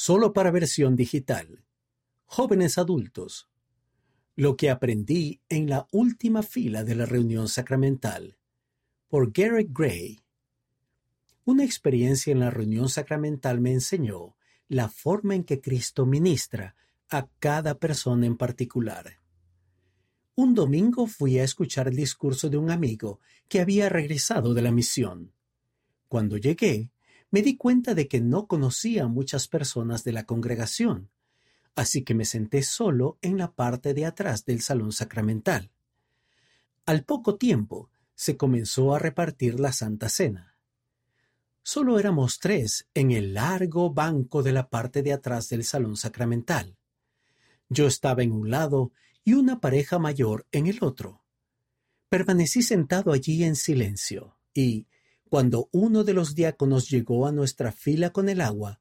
solo 0.00 0.32
para 0.32 0.50
versión 0.50 0.96
digital. 0.96 1.62
Jóvenes 2.24 2.78
adultos. 2.78 3.50
Lo 4.34 4.56
que 4.56 4.70
aprendí 4.70 5.42
en 5.50 5.68
la 5.68 5.88
última 5.92 6.42
fila 6.42 6.84
de 6.84 6.94
la 6.94 7.04
reunión 7.04 7.48
sacramental. 7.48 8.38
Por 9.08 9.30
Garrett 9.30 9.68
Gray. 9.70 10.18
Una 11.44 11.64
experiencia 11.64 12.32
en 12.32 12.40
la 12.40 12.48
reunión 12.48 12.88
sacramental 12.88 13.60
me 13.60 13.74
enseñó 13.74 14.36
la 14.68 14.88
forma 14.88 15.34
en 15.34 15.44
que 15.44 15.60
Cristo 15.60 16.06
ministra 16.06 16.76
a 17.10 17.28
cada 17.38 17.78
persona 17.78 18.24
en 18.24 18.38
particular. 18.38 19.18
Un 20.34 20.54
domingo 20.54 21.08
fui 21.08 21.38
a 21.38 21.44
escuchar 21.44 21.88
el 21.88 21.96
discurso 21.96 22.48
de 22.48 22.56
un 22.56 22.70
amigo 22.70 23.20
que 23.48 23.60
había 23.60 23.90
regresado 23.90 24.54
de 24.54 24.62
la 24.62 24.70
misión. 24.70 25.34
Cuando 26.08 26.38
llegué, 26.38 26.90
me 27.30 27.42
di 27.42 27.56
cuenta 27.56 27.94
de 27.94 28.08
que 28.08 28.20
no 28.20 28.46
conocía 28.46 29.04
a 29.04 29.08
muchas 29.08 29.48
personas 29.48 30.04
de 30.04 30.12
la 30.12 30.24
congregación, 30.24 31.10
así 31.74 32.02
que 32.02 32.14
me 32.14 32.24
senté 32.24 32.62
solo 32.62 33.18
en 33.22 33.38
la 33.38 33.52
parte 33.52 33.94
de 33.94 34.06
atrás 34.06 34.44
del 34.44 34.60
salón 34.60 34.92
sacramental. 34.92 35.70
Al 36.86 37.04
poco 37.04 37.36
tiempo 37.36 37.88
se 38.14 38.36
comenzó 38.36 38.94
a 38.94 38.98
repartir 38.98 39.60
la 39.60 39.72
Santa 39.72 40.08
Cena. 40.08 40.56
Solo 41.62 41.98
éramos 41.98 42.38
tres 42.38 42.88
en 42.94 43.12
el 43.12 43.34
largo 43.34 43.92
banco 43.92 44.42
de 44.42 44.52
la 44.52 44.68
parte 44.68 45.02
de 45.02 45.12
atrás 45.12 45.48
del 45.48 45.64
salón 45.64 45.96
sacramental. 45.96 46.76
Yo 47.68 47.86
estaba 47.86 48.22
en 48.22 48.32
un 48.32 48.50
lado 48.50 48.92
y 49.24 49.34
una 49.34 49.60
pareja 49.60 49.98
mayor 49.98 50.46
en 50.50 50.66
el 50.66 50.78
otro. 50.80 51.22
Permanecí 52.08 52.62
sentado 52.62 53.12
allí 53.12 53.44
en 53.44 53.54
silencio 53.54 54.36
y, 54.52 54.86
cuando 55.30 55.68
uno 55.70 56.02
de 56.02 56.12
los 56.12 56.34
diáconos 56.34 56.90
llegó 56.90 57.26
a 57.26 57.32
nuestra 57.32 57.70
fila 57.70 58.10
con 58.10 58.28
el 58.28 58.40
agua, 58.40 58.80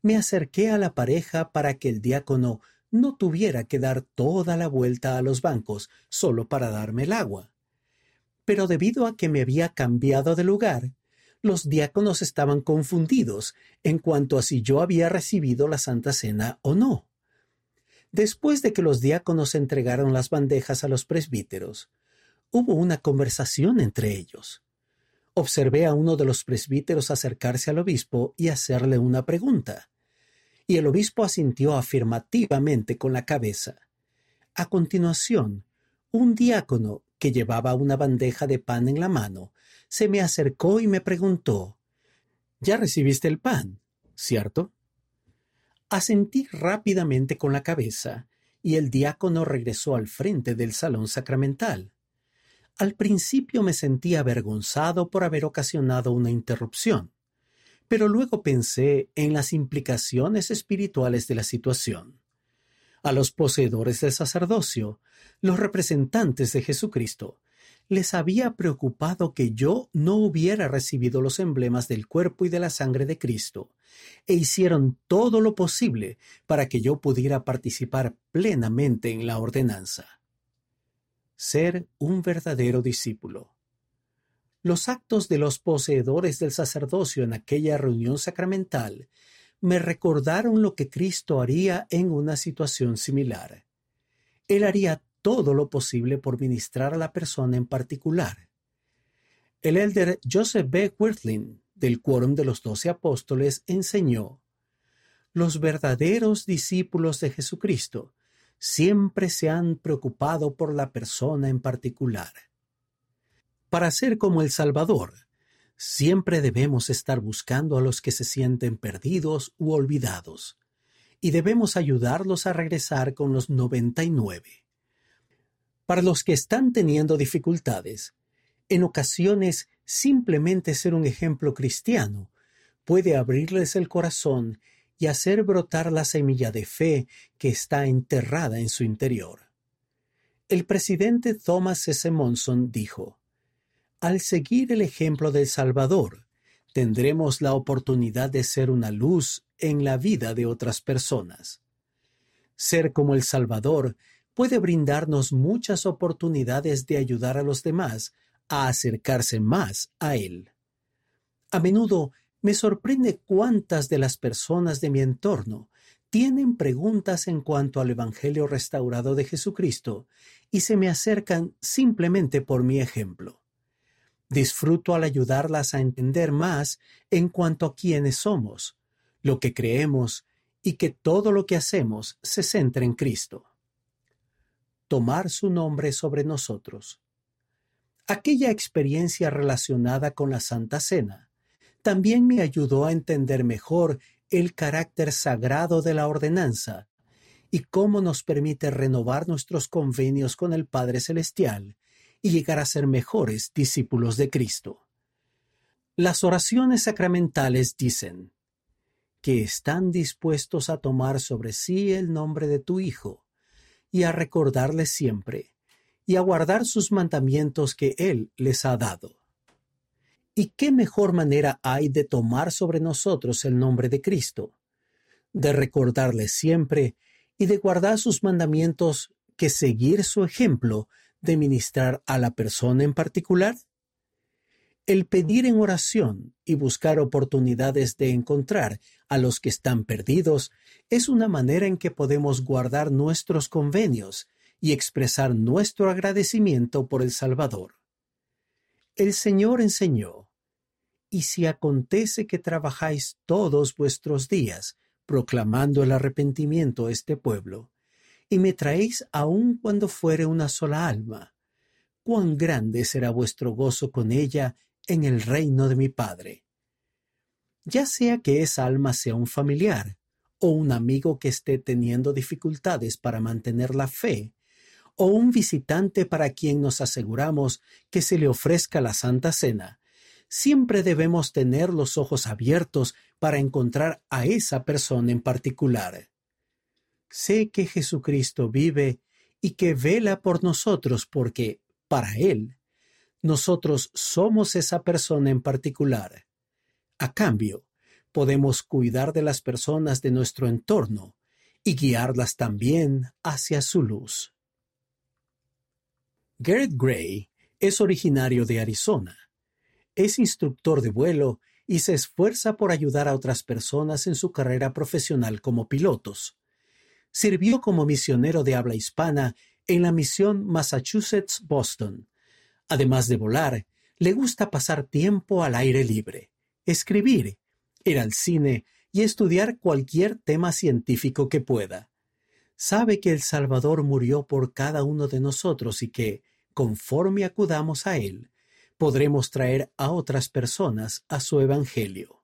me 0.00 0.16
acerqué 0.16 0.70
a 0.70 0.78
la 0.78 0.94
pareja 0.94 1.50
para 1.50 1.74
que 1.74 1.88
el 1.88 2.00
diácono 2.00 2.60
no 2.92 3.16
tuviera 3.16 3.64
que 3.64 3.80
dar 3.80 4.02
toda 4.02 4.56
la 4.56 4.68
vuelta 4.68 5.18
a 5.18 5.22
los 5.22 5.42
bancos 5.42 5.90
solo 6.08 6.48
para 6.48 6.70
darme 6.70 7.02
el 7.02 7.12
agua. 7.12 7.50
Pero 8.44 8.68
debido 8.68 9.06
a 9.06 9.16
que 9.16 9.28
me 9.28 9.40
había 9.42 9.70
cambiado 9.70 10.36
de 10.36 10.44
lugar, 10.44 10.92
los 11.42 11.68
diáconos 11.68 12.22
estaban 12.22 12.60
confundidos 12.60 13.54
en 13.82 13.98
cuanto 13.98 14.38
a 14.38 14.42
si 14.42 14.62
yo 14.62 14.80
había 14.80 15.08
recibido 15.08 15.66
la 15.66 15.78
Santa 15.78 16.12
Cena 16.12 16.60
o 16.62 16.76
no. 16.76 17.06
Después 18.12 18.62
de 18.62 18.72
que 18.72 18.82
los 18.82 19.00
diáconos 19.00 19.56
entregaron 19.56 20.12
las 20.12 20.30
bandejas 20.30 20.84
a 20.84 20.88
los 20.88 21.04
presbíteros, 21.04 21.90
hubo 22.52 22.74
una 22.74 22.98
conversación 22.98 23.80
entre 23.80 24.16
ellos. 24.16 24.62
Observé 25.40 25.86
a 25.86 25.94
uno 25.94 26.16
de 26.16 26.24
los 26.24 26.42
presbíteros 26.42 27.12
acercarse 27.12 27.70
al 27.70 27.78
obispo 27.78 28.34
y 28.36 28.48
hacerle 28.48 28.98
una 28.98 29.24
pregunta, 29.24 29.88
y 30.66 30.78
el 30.78 30.86
obispo 30.88 31.22
asintió 31.22 31.76
afirmativamente 31.76 32.98
con 32.98 33.12
la 33.12 33.24
cabeza. 33.24 33.76
A 34.56 34.66
continuación, 34.66 35.64
un 36.10 36.34
diácono 36.34 37.04
que 37.20 37.30
llevaba 37.30 37.76
una 37.76 37.96
bandeja 37.96 38.48
de 38.48 38.58
pan 38.58 38.88
en 38.88 38.98
la 38.98 39.08
mano 39.08 39.52
se 39.86 40.08
me 40.08 40.20
acercó 40.20 40.80
y 40.80 40.88
me 40.88 41.00
preguntó 41.00 41.78
Ya 42.58 42.76
recibiste 42.76 43.28
el 43.28 43.38
pan, 43.38 43.80
¿cierto? 44.16 44.72
Asentí 45.88 46.48
rápidamente 46.50 47.38
con 47.38 47.52
la 47.52 47.62
cabeza, 47.62 48.26
y 48.60 48.74
el 48.74 48.90
diácono 48.90 49.44
regresó 49.44 49.94
al 49.94 50.08
frente 50.08 50.56
del 50.56 50.72
salón 50.72 51.06
sacramental. 51.06 51.92
Al 52.78 52.94
principio 52.94 53.64
me 53.64 53.72
sentí 53.72 54.14
avergonzado 54.14 55.10
por 55.10 55.24
haber 55.24 55.44
ocasionado 55.44 56.12
una 56.12 56.30
interrupción, 56.30 57.10
pero 57.88 58.06
luego 58.06 58.44
pensé 58.44 59.10
en 59.16 59.32
las 59.32 59.52
implicaciones 59.52 60.52
espirituales 60.52 61.26
de 61.26 61.34
la 61.34 61.42
situación. 61.42 62.20
A 63.02 63.10
los 63.10 63.32
poseedores 63.32 64.00
del 64.00 64.12
sacerdocio, 64.12 65.00
los 65.40 65.58
representantes 65.58 66.52
de 66.52 66.62
Jesucristo, 66.62 67.40
les 67.88 68.14
había 68.14 68.54
preocupado 68.54 69.34
que 69.34 69.50
yo 69.52 69.90
no 69.92 70.14
hubiera 70.14 70.68
recibido 70.68 71.20
los 71.20 71.40
emblemas 71.40 71.88
del 71.88 72.06
cuerpo 72.06 72.44
y 72.44 72.48
de 72.48 72.60
la 72.60 72.70
sangre 72.70 73.06
de 73.06 73.18
Cristo, 73.18 73.70
e 74.26 74.34
hicieron 74.34 74.98
todo 75.08 75.40
lo 75.40 75.56
posible 75.56 76.16
para 76.46 76.68
que 76.68 76.80
yo 76.80 77.00
pudiera 77.00 77.44
participar 77.44 78.14
plenamente 78.30 79.10
en 79.10 79.26
la 79.26 79.38
ordenanza. 79.38 80.17
Ser 81.40 81.86
un 81.98 82.20
verdadero 82.20 82.82
discípulo. 82.82 83.54
Los 84.60 84.88
actos 84.88 85.28
de 85.28 85.38
los 85.38 85.60
poseedores 85.60 86.40
del 86.40 86.50
sacerdocio 86.50 87.22
en 87.22 87.32
aquella 87.32 87.78
reunión 87.78 88.18
sacramental 88.18 89.08
me 89.60 89.78
recordaron 89.78 90.62
lo 90.62 90.74
que 90.74 90.90
Cristo 90.90 91.40
haría 91.40 91.86
en 91.90 92.10
una 92.10 92.36
situación 92.36 92.96
similar. 92.96 93.66
Él 94.48 94.64
haría 94.64 95.00
todo 95.22 95.54
lo 95.54 95.70
posible 95.70 96.18
por 96.18 96.40
ministrar 96.40 96.92
a 96.92 96.98
la 96.98 97.12
persona 97.12 97.56
en 97.56 97.66
particular. 97.66 98.48
El 99.62 99.76
elder 99.76 100.18
Joseph 100.28 100.66
B. 100.68 100.92
Wirthlin, 100.98 101.62
del 101.76 102.00
Quórum 102.00 102.34
de 102.34 102.46
los 102.46 102.62
Doce 102.62 102.88
Apóstoles, 102.88 103.62
enseñó, 103.68 104.42
Los 105.32 105.60
verdaderos 105.60 106.46
discípulos 106.46 107.20
de 107.20 107.30
Jesucristo 107.30 108.12
siempre 108.58 109.30
se 109.30 109.48
han 109.50 109.76
preocupado 109.76 110.54
por 110.54 110.74
la 110.74 110.90
persona 110.90 111.48
en 111.48 111.60
particular. 111.60 112.32
Para 113.70 113.90
ser 113.90 114.18
como 114.18 114.42
el 114.42 114.50
Salvador, 114.50 115.14
siempre 115.76 116.40
debemos 116.40 116.90
estar 116.90 117.20
buscando 117.20 117.78
a 117.78 117.80
los 117.80 118.00
que 118.00 118.10
se 118.10 118.24
sienten 118.24 118.76
perdidos 118.76 119.54
u 119.58 119.72
olvidados, 119.72 120.58
y 121.20 121.30
debemos 121.30 121.76
ayudarlos 121.76 122.46
a 122.46 122.52
regresar 122.52 123.14
con 123.14 123.32
los 123.32 123.50
noventa 123.50 124.04
y 124.04 124.10
nueve. 124.10 124.64
Para 125.86 126.02
los 126.02 126.22
que 126.22 126.32
están 126.32 126.72
teniendo 126.72 127.16
dificultades, 127.16 128.14
en 128.68 128.82
ocasiones 128.82 129.68
simplemente 129.84 130.74
ser 130.74 130.94
un 130.94 131.06
ejemplo 131.06 131.54
cristiano 131.54 132.30
puede 132.84 133.16
abrirles 133.16 133.76
el 133.76 133.88
corazón 133.88 134.60
y 134.98 135.06
hacer 135.06 135.44
brotar 135.44 135.92
la 135.92 136.04
semilla 136.04 136.50
de 136.50 136.64
fe 136.64 137.08
que 137.38 137.48
está 137.48 137.86
enterrada 137.86 138.58
en 138.58 138.68
su 138.68 138.84
interior. 138.84 139.40
El 140.48 140.64
presidente 140.64 141.34
Thomas 141.34 141.86
S. 141.86 142.10
Monson 142.10 142.72
dijo, 142.72 143.18
Al 144.00 144.20
seguir 144.20 144.72
el 144.72 144.82
ejemplo 144.82 145.30
del 145.30 145.46
Salvador, 145.46 146.26
tendremos 146.72 147.40
la 147.42 147.54
oportunidad 147.54 148.30
de 148.30 148.44
ser 148.44 148.70
una 148.70 148.90
luz 148.90 149.44
en 149.58 149.84
la 149.84 149.96
vida 149.96 150.34
de 150.34 150.46
otras 150.46 150.80
personas. 150.80 151.60
Ser 152.56 152.92
como 152.92 153.14
el 153.14 153.22
Salvador 153.22 153.96
puede 154.34 154.58
brindarnos 154.58 155.32
muchas 155.32 155.86
oportunidades 155.86 156.86
de 156.86 156.96
ayudar 156.96 157.38
a 157.38 157.42
los 157.42 157.62
demás 157.62 158.14
a 158.48 158.68
acercarse 158.68 159.40
más 159.40 159.90
a 159.98 160.16
Él. 160.16 160.50
A 161.50 161.60
menudo 161.60 162.12
me 162.40 162.54
sorprende 162.54 163.20
cuántas 163.24 163.88
de 163.88 163.98
las 163.98 164.16
personas 164.16 164.80
de 164.80 164.90
mi 164.90 165.00
entorno 165.00 165.68
tienen 166.10 166.56
preguntas 166.56 167.28
en 167.28 167.42
cuanto 167.42 167.80
al 167.80 167.90
Evangelio 167.90 168.46
restaurado 168.46 169.14
de 169.14 169.24
Jesucristo 169.24 170.06
y 170.50 170.60
se 170.60 170.76
me 170.76 170.88
acercan 170.88 171.54
simplemente 171.60 172.40
por 172.40 172.62
mi 172.62 172.80
ejemplo. 172.80 173.42
Disfruto 174.30 174.94
al 174.94 175.04
ayudarlas 175.04 175.74
a 175.74 175.80
entender 175.80 176.32
más 176.32 176.78
en 177.10 177.28
cuanto 177.28 177.66
a 177.66 177.74
quiénes 177.74 178.16
somos, 178.16 178.78
lo 179.20 179.40
que 179.40 179.52
creemos 179.52 180.24
y 180.62 180.74
que 180.74 180.90
todo 180.90 181.32
lo 181.32 181.46
que 181.46 181.56
hacemos 181.56 182.18
se 182.22 182.42
centra 182.42 182.84
en 182.84 182.94
Cristo 182.94 183.48
tomar 184.88 185.28
su 185.28 185.50
nombre 185.50 185.92
sobre 185.92 186.24
nosotros. 186.24 187.00
Aquella 188.06 188.50
experiencia 188.50 189.28
relacionada 189.28 190.12
con 190.12 190.30
la 190.30 190.40
Santa 190.40 190.80
Cena 190.80 191.27
también 191.88 192.26
me 192.26 192.42
ayudó 192.42 192.84
a 192.84 192.92
entender 192.92 193.44
mejor 193.44 193.98
el 194.28 194.54
carácter 194.54 195.10
sagrado 195.10 195.80
de 195.80 195.94
la 195.94 196.06
ordenanza 196.06 196.86
y 197.50 197.60
cómo 197.60 198.02
nos 198.02 198.22
permite 198.22 198.70
renovar 198.70 199.26
nuestros 199.26 199.68
convenios 199.68 200.36
con 200.36 200.52
el 200.52 200.66
Padre 200.66 201.00
Celestial 201.00 201.78
y 202.20 202.28
llegar 202.28 202.58
a 202.58 202.66
ser 202.66 202.86
mejores 202.86 203.52
discípulos 203.54 204.18
de 204.18 204.28
Cristo. 204.28 204.86
Las 205.96 206.24
oraciones 206.24 206.82
sacramentales 206.82 207.74
dicen 207.74 208.34
que 209.22 209.40
están 209.40 209.90
dispuestos 209.90 210.68
a 210.68 210.76
tomar 210.76 211.20
sobre 211.20 211.54
sí 211.54 211.94
el 211.94 212.12
nombre 212.12 212.48
de 212.48 212.58
tu 212.58 212.80
Hijo 212.80 213.24
y 213.90 214.02
a 214.02 214.12
recordarle 214.12 214.84
siempre, 214.84 215.54
y 216.04 216.16
a 216.16 216.20
guardar 216.20 216.66
sus 216.66 216.92
mandamientos 216.92 217.74
que 217.74 217.94
Él 217.96 218.30
les 218.36 218.66
ha 218.66 218.76
dado. 218.76 219.17
¿Y 220.38 220.52
qué 220.54 220.70
mejor 220.70 221.14
manera 221.14 221.58
hay 221.64 221.88
de 221.88 222.04
tomar 222.04 222.52
sobre 222.52 222.78
nosotros 222.78 223.44
el 223.44 223.58
nombre 223.58 223.88
de 223.88 224.00
Cristo? 224.00 224.54
De 225.32 225.52
recordarle 225.52 226.28
siempre 226.28 226.94
y 227.36 227.46
de 227.46 227.56
guardar 227.56 227.98
sus 227.98 228.22
mandamientos 228.22 229.12
que 229.36 229.50
seguir 229.50 230.04
su 230.04 230.22
ejemplo 230.22 230.86
de 231.20 231.36
ministrar 231.36 232.04
a 232.06 232.18
la 232.18 232.36
persona 232.36 232.84
en 232.84 232.94
particular? 232.94 233.56
El 234.86 235.06
pedir 235.06 235.44
en 235.44 235.56
oración 235.56 236.36
y 236.44 236.54
buscar 236.54 237.00
oportunidades 237.00 237.96
de 237.96 238.10
encontrar 238.10 238.78
a 239.08 239.18
los 239.18 239.40
que 239.40 239.48
están 239.48 239.84
perdidos 239.84 240.52
es 240.88 241.08
una 241.08 241.26
manera 241.26 241.66
en 241.66 241.76
que 241.76 241.90
podemos 241.90 242.44
guardar 242.44 242.92
nuestros 242.92 243.48
convenios 243.48 244.28
y 244.60 244.70
expresar 244.70 245.34
nuestro 245.34 245.90
agradecimiento 245.90 246.86
por 246.86 247.02
el 247.02 247.10
Salvador. 247.10 247.74
El 248.94 249.14
Señor 249.14 249.60
enseñó, 249.60 250.27
y 251.10 251.22
si 251.22 251.46
acontece 251.46 252.26
que 252.26 252.38
trabajáis 252.38 253.18
todos 253.26 253.74
vuestros 253.74 254.28
días 254.28 254.76
proclamando 255.06 255.82
el 255.82 255.92
arrepentimiento 255.92 256.86
a 256.86 256.92
este 256.92 257.16
pueblo, 257.16 257.70
y 258.28 258.38
me 258.38 258.52
traéis 258.52 259.06
aun 259.10 259.56
cuando 259.56 259.88
fuere 259.88 260.26
una 260.26 260.48
sola 260.50 260.86
alma, 260.86 261.34
cuán 262.02 262.36
grande 262.36 262.84
será 262.84 263.10
vuestro 263.10 263.52
gozo 263.52 263.90
con 263.90 264.12
ella 264.12 264.56
en 264.86 265.04
el 265.04 265.22
reino 265.22 265.68
de 265.68 265.76
mi 265.76 265.88
Padre. 265.88 266.44
Ya 267.64 267.86
sea 267.86 268.18
que 268.18 268.42
esa 268.42 268.66
alma 268.66 268.92
sea 268.92 269.14
un 269.14 269.26
familiar, 269.26 269.96
o 270.38 270.50
un 270.50 270.72
amigo 270.72 271.18
que 271.18 271.28
esté 271.28 271.58
teniendo 271.58 272.12
dificultades 272.12 272.96
para 272.96 273.20
mantener 273.20 273.74
la 273.74 273.88
fe, 273.88 274.32
o 274.94 275.06
un 275.06 275.30
visitante 275.30 276.06
para 276.06 276.30
quien 276.30 276.60
nos 276.60 276.80
aseguramos 276.80 277.62
que 277.90 278.02
se 278.02 278.18
le 278.18 278.28
ofrezca 278.28 278.80
la 278.80 278.94
Santa 278.94 279.32
Cena, 279.32 279.80
siempre 280.28 280.82
debemos 280.82 281.32
tener 281.32 281.70
los 281.70 281.96
ojos 281.96 282.26
abiertos 282.26 282.94
para 283.18 283.38
encontrar 283.38 284.02
a 284.10 284.26
esa 284.26 284.64
persona 284.64 285.12
en 285.12 285.20
particular. 285.20 286.10
Sé 287.10 287.50
que 287.50 287.66
Jesucristo 287.66 288.50
vive 288.50 289.00
y 289.40 289.52
que 289.52 289.74
vela 289.74 290.20
por 290.20 290.44
nosotros 290.44 291.06
porque, 291.06 291.60
para 291.88 292.16
Él, 292.16 292.58
nosotros 293.22 293.90
somos 293.94 294.54
esa 294.54 294.82
persona 294.82 295.30
en 295.30 295.40
particular. 295.40 296.26
A 296.98 297.12
cambio, 297.12 297.64
podemos 298.12 298.62
cuidar 298.62 299.12
de 299.12 299.22
las 299.22 299.40
personas 299.40 300.02
de 300.02 300.10
nuestro 300.10 300.48
entorno 300.48 301.16
y 301.64 301.74
guiarlas 301.74 302.36
también 302.36 303.12
hacia 303.22 303.62
su 303.62 303.82
luz. 303.82 304.34
Garrett 306.38 306.72
Gray 306.74 307.30
es 307.58 307.80
originario 307.80 308.44
de 308.44 308.60
Arizona 308.60 309.27
es 309.98 310.20
instructor 310.20 310.80
de 310.80 310.90
vuelo 310.90 311.40
y 311.66 311.80
se 311.80 311.92
esfuerza 311.92 312.56
por 312.56 312.70
ayudar 312.70 313.08
a 313.08 313.14
otras 313.14 313.42
personas 313.42 314.06
en 314.06 314.14
su 314.14 314.30
carrera 314.30 314.72
profesional 314.72 315.40
como 315.40 315.68
pilotos. 315.68 316.38
Sirvió 317.10 317.60
como 317.60 317.84
misionero 317.84 318.44
de 318.44 318.54
habla 318.54 318.76
hispana 318.76 319.34
en 319.66 319.82
la 319.82 319.90
misión 319.90 320.46
Massachusetts-Boston. 320.46 322.08
Además 322.68 323.08
de 323.08 323.16
volar, 323.16 323.66
le 323.98 324.12
gusta 324.12 324.50
pasar 324.50 324.84
tiempo 324.84 325.42
al 325.42 325.56
aire 325.56 325.82
libre, 325.82 326.30
escribir, 326.64 327.36
ir 327.84 327.98
al 327.98 328.12
cine 328.12 328.64
y 328.92 329.02
estudiar 329.02 329.58
cualquier 329.58 330.16
tema 330.18 330.52
científico 330.52 331.28
que 331.28 331.40
pueda. 331.40 331.90
Sabe 332.54 333.00
que 333.00 333.10
el 333.10 333.20
Salvador 333.20 333.82
murió 333.82 334.28
por 334.28 334.52
cada 334.52 334.84
uno 334.84 335.08
de 335.08 335.18
nosotros 335.18 335.82
y 335.82 335.88
que, 335.88 336.22
conforme 336.54 337.24
acudamos 337.24 337.88
a 337.88 337.96
Él, 337.96 338.30
podremos 338.78 339.30
traer 339.30 339.70
a 339.76 339.90
otras 339.90 340.28
personas 340.28 341.04
a 341.08 341.20
su 341.20 341.40
Evangelio. 341.40 342.17